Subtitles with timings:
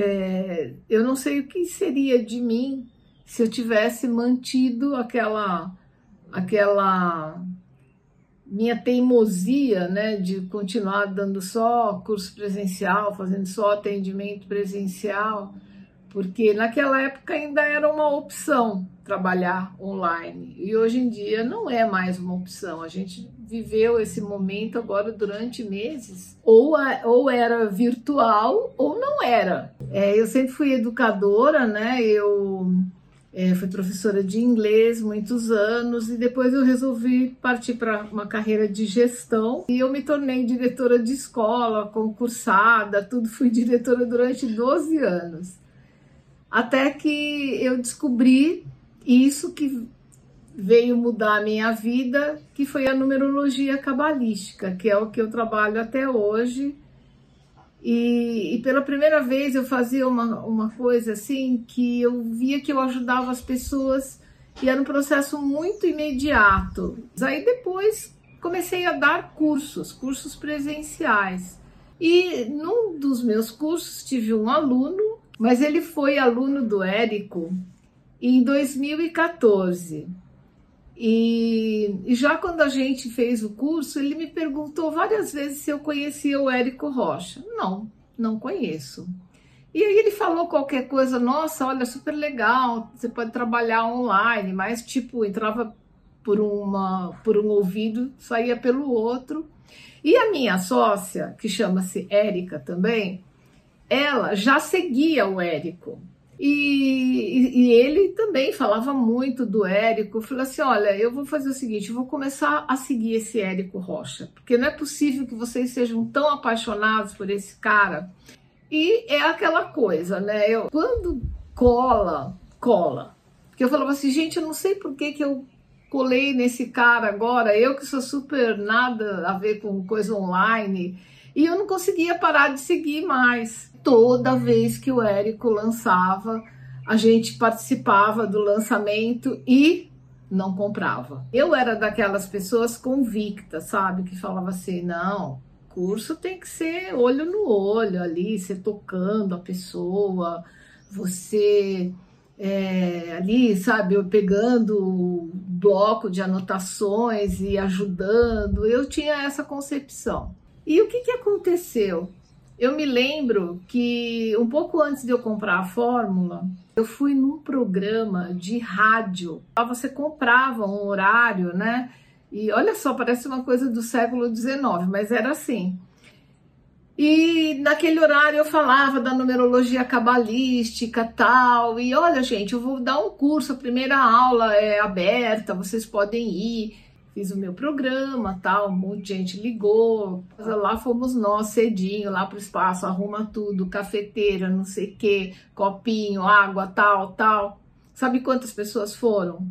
[0.00, 2.88] é, eu não sei o que seria de mim
[3.26, 5.76] se eu tivesse mantido aquela
[6.32, 7.42] aquela
[8.46, 15.54] minha teimosia, né, de continuar dando só curso presencial, fazendo só atendimento presencial,
[16.10, 21.84] porque naquela época ainda era uma opção trabalhar online e hoje em dia não é
[21.84, 22.82] mais uma opção.
[22.82, 26.74] A gente viveu esse momento agora durante meses, ou,
[27.04, 29.74] ou era virtual ou não era.
[29.90, 32.02] É, eu sempre fui educadora, né?
[32.02, 32.70] Eu
[33.32, 38.68] é, fui professora de inglês muitos anos e depois eu resolvi partir para uma carreira
[38.68, 43.28] de gestão e eu me tornei diretora de escola, concursada, tudo.
[43.28, 45.54] Fui diretora durante 12 anos.
[46.50, 48.66] Até que eu descobri
[49.04, 49.86] isso que
[50.54, 55.30] veio mudar a minha vida, que foi a numerologia cabalística, que é o que eu
[55.30, 56.76] trabalho até hoje
[57.82, 62.72] e, e, pela primeira vez eu fazia uma, uma coisa assim que eu via que
[62.72, 64.20] eu ajudava as pessoas
[64.60, 66.98] e era um processo muito imediato.
[67.20, 71.58] Aí depois comecei a dar cursos, cursos presenciais.
[72.00, 77.54] E num dos meus cursos tive um aluno, mas ele foi aluno do Érico
[78.20, 80.08] em 2014.
[80.96, 85.70] E, e, já quando a gente fez o curso, ele me perguntou várias vezes se
[85.70, 87.44] eu conhecia o Érico Rocha.
[87.46, 89.08] Não, não conheço.
[89.72, 94.82] E aí ele falou qualquer coisa, nossa, olha, super legal, você pode trabalhar online, mas
[94.82, 95.76] tipo, entrava
[96.24, 99.46] por, uma, por um ouvido, saía pelo outro.
[100.02, 103.22] E a minha sócia, que chama-se Érica também,
[103.88, 106.00] ela já seguia o Érico.
[106.38, 110.20] E, e, ele também falava muito do Érico.
[110.20, 113.78] Falou assim: olha, eu vou fazer o seguinte, eu vou começar a seguir esse Érico
[113.78, 118.10] Rocha, porque não é possível que vocês sejam tão apaixonados por esse cara.
[118.70, 120.48] E é aquela coisa, né?
[120.48, 121.20] Eu, quando
[121.54, 123.16] cola, cola.
[123.48, 125.44] Porque eu falava assim, gente, eu não sei por que, que eu
[125.90, 131.00] colei nesse cara agora, eu que sou super nada a ver com coisa online,
[131.34, 136.42] e eu não conseguia parar de seguir mais toda vez que o Érico lançava,
[136.86, 139.90] a gente participava do lançamento e
[140.30, 141.24] não comprava.
[141.32, 144.02] Eu era daquelas pessoas convictas, sabe?
[144.02, 145.40] Que falava assim: não,
[145.70, 150.44] curso tem que ser olho no olho ali, você tocando a pessoa,
[150.90, 151.90] você
[152.38, 158.66] é, ali, sabe, eu pegando o bloco de anotações e ajudando.
[158.66, 160.34] Eu tinha essa concepção.
[160.66, 162.10] E o que, que aconteceu?
[162.58, 167.38] Eu me lembro que um pouco antes de eu comprar a fórmula, eu fui num
[167.38, 169.40] programa de rádio.
[169.68, 171.90] Você comprava um horário, né?
[172.32, 175.78] E olha só, parece uma coisa do século XIX, mas era assim.
[176.98, 181.78] E naquele horário eu falava da numerologia cabalística tal.
[181.78, 186.28] E olha, gente, eu vou dar um curso, a primeira aula é aberta, vocês podem
[186.28, 186.76] ir
[187.18, 190.22] fiz o meu programa, tal, um monte de gente ligou.
[190.38, 196.22] Lá fomos nós cedinho, lá pro espaço, arruma tudo, cafeteira, não sei o que, copinho,
[196.22, 197.60] água, tal, tal.
[197.92, 199.48] Sabe quantas pessoas foram?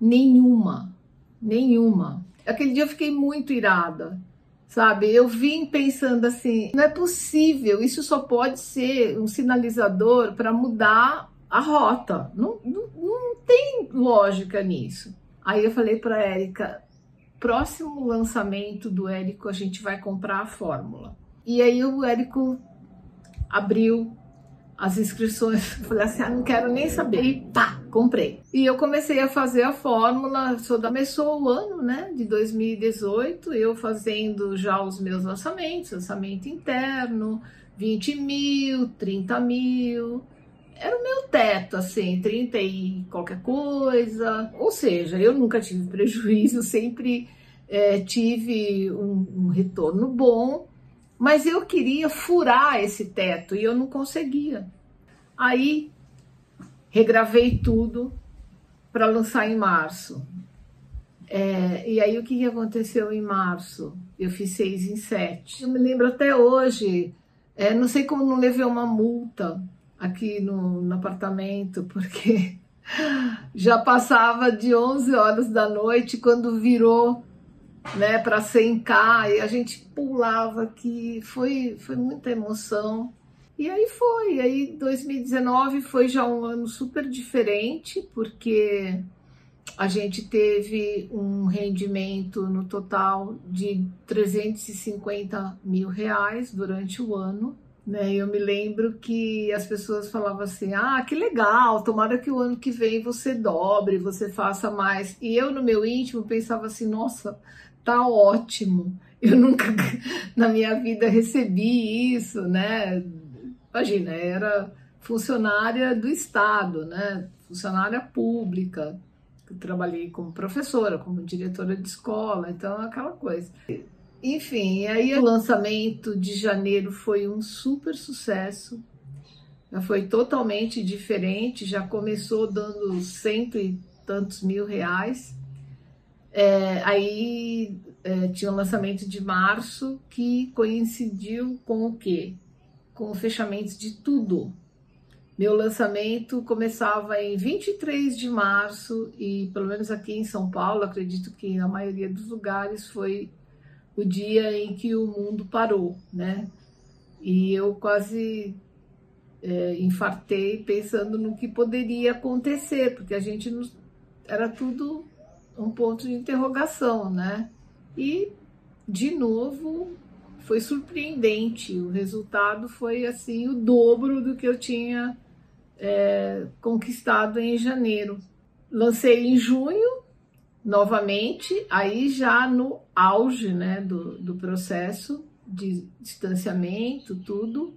[0.00, 0.92] Nenhuma,
[1.40, 2.26] nenhuma.
[2.44, 4.20] Aquele dia eu fiquei muito irada,
[4.66, 5.08] sabe?
[5.08, 11.32] Eu vim pensando assim: não é possível, isso só pode ser um sinalizador para mudar
[11.48, 12.32] a rota.
[12.34, 15.14] Não, não, não tem lógica nisso.
[15.48, 16.82] Aí eu falei para Érica,
[17.38, 21.16] próximo lançamento do Érico, a gente vai comprar a fórmula.
[21.46, 22.58] E aí o Érico
[23.48, 24.16] abriu
[24.76, 28.40] as inscrições, falei assim, ah, não quero nem saber, e pá, comprei.
[28.54, 33.74] E eu comecei a fazer a fórmula, só começou o ano, né, de 2018, eu
[33.74, 37.42] fazendo já os meus lançamentos, lançamento interno,
[37.76, 40.22] 20 mil, 30 mil,
[40.80, 44.52] era o meu teto, assim, 30 e qualquer coisa.
[44.58, 47.28] Ou seja, eu nunca tive prejuízo, sempre
[47.68, 50.68] é, tive um, um retorno bom,
[51.18, 54.66] mas eu queria furar esse teto e eu não conseguia.
[55.36, 55.90] Aí
[56.90, 58.12] regravei tudo
[58.92, 60.24] para lançar em março.
[61.28, 63.96] É, e aí o que, que aconteceu em março?
[64.18, 65.62] Eu fiz seis em sete.
[65.62, 67.14] Eu me lembro até hoje,
[67.54, 69.62] é, não sei como não levei uma multa
[69.98, 72.56] aqui no, no apartamento, porque
[73.54, 77.24] já passava de 11 horas da noite quando virou
[77.96, 83.12] né, para sencar e a gente pulava aqui, foi, foi muita emoção.
[83.58, 89.02] E aí foi, aí 2019 foi já um ano super diferente, porque
[89.76, 97.56] a gente teve um rendimento no total de 350 mil reais durante o ano
[97.88, 98.12] Né?
[98.16, 102.58] Eu me lembro que as pessoas falavam assim: ah, que legal, tomara que o ano
[102.58, 105.16] que vem você dobre, você faça mais.
[105.22, 107.40] E eu, no meu íntimo, pensava assim: nossa,
[107.82, 108.94] tá ótimo.
[109.22, 109.64] Eu nunca
[110.36, 113.02] na minha vida recebi isso, né?
[113.72, 114.70] Imagina, era
[115.00, 117.26] funcionária do Estado, né?
[117.48, 119.00] Funcionária pública.
[119.50, 123.50] Eu trabalhei como professora, como diretora de escola, então aquela coisa.
[124.22, 128.82] Enfim, aí o lançamento de janeiro foi um super sucesso.
[129.86, 135.36] Foi totalmente diferente, já começou dando cento e tantos mil reais.
[136.32, 142.34] É, aí é, tinha o lançamento de março que coincidiu com o quê?
[142.94, 144.52] Com o fechamento de tudo.
[145.38, 151.30] Meu lançamento começava em 23 de março e, pelo menos aqui em São Paulo, acredito
[151.32, 153.30] que na maioria dos lugares foi
[153.98, 156.46] o dia em que o mundo parou, né?
[157.20, 158.54] E eu quase
[159.42, 163.68] é, infartei pensando no que poderia acontecer, porque a gente não,
[164.24, 165.04] era tudo
[165.58, 167.50] um ponto de interrogação, né?
[167.96, 168.30] E
[168.88, 169.90] de novo
[170.42, 171.76] foi surpreendente.
[171.76, 175.18] O resultado foi assim o dobro do que eu tinha
[175.76, 178.20] é, conquistado em janeiro.
[178.70, 180.04] Lancei em junho
[180.68, 187.72] novamente, aí já no auge né, do, do processo de distanciamento, tudo.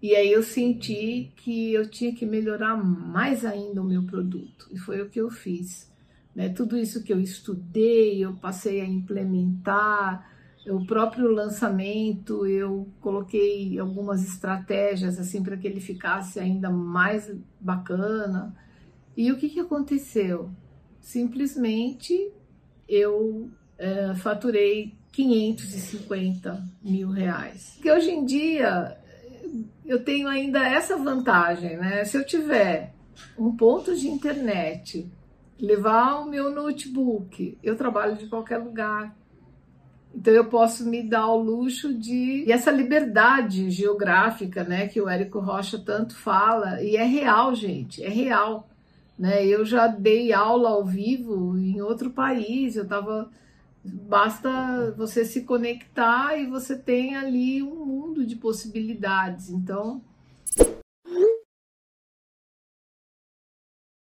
[0.00, 4.68] E aí eu senti que eu tinha que melhorar mais ainda o meu produto.
[4.70, 5.92] E foi o que eu fiz.
[6.32, 6.48] Né?
[6.48, 10.30] Tudo isso que eu estudei, eu passei a implementar.
[10.68, 18.54] O próprio lançamento, eu coloquei algumas estratégias assim para que ele ficasse ainda mais bacana.
[19.16, 20.48] E o que, que aconteceu?
[21.02, 22.32] Simplesmente
[22.88, 27.78] eu é, faturei 550 mil reais.
[27.82, 28.96] Que hoje em dia
[29.84, 32.04] eu tenho ainda essa vantagem, né?
[32.04, 32.94] Se eu tiver
[33.36, 35.10] um ponto de internet,
[35.60, 39.14] levar o meu notebook, eu trabalho de qualquer lugar.
[40.14, 45.08] Então eu posso me dar o luxo de e essa liberdade geográfica, né, que o
[45.08, 48.68] Érico Rocha tanto fala, e é real, gente, é real.
[49.22, 49.46] Né?
[49.46, 53.30] Eu já dei aula ao vivo em outro país, eu estava.
[53.84, 59.48] Basta você se conectar e você tem ali um mundo de possibilidades.
[59.48, 60.02] Então.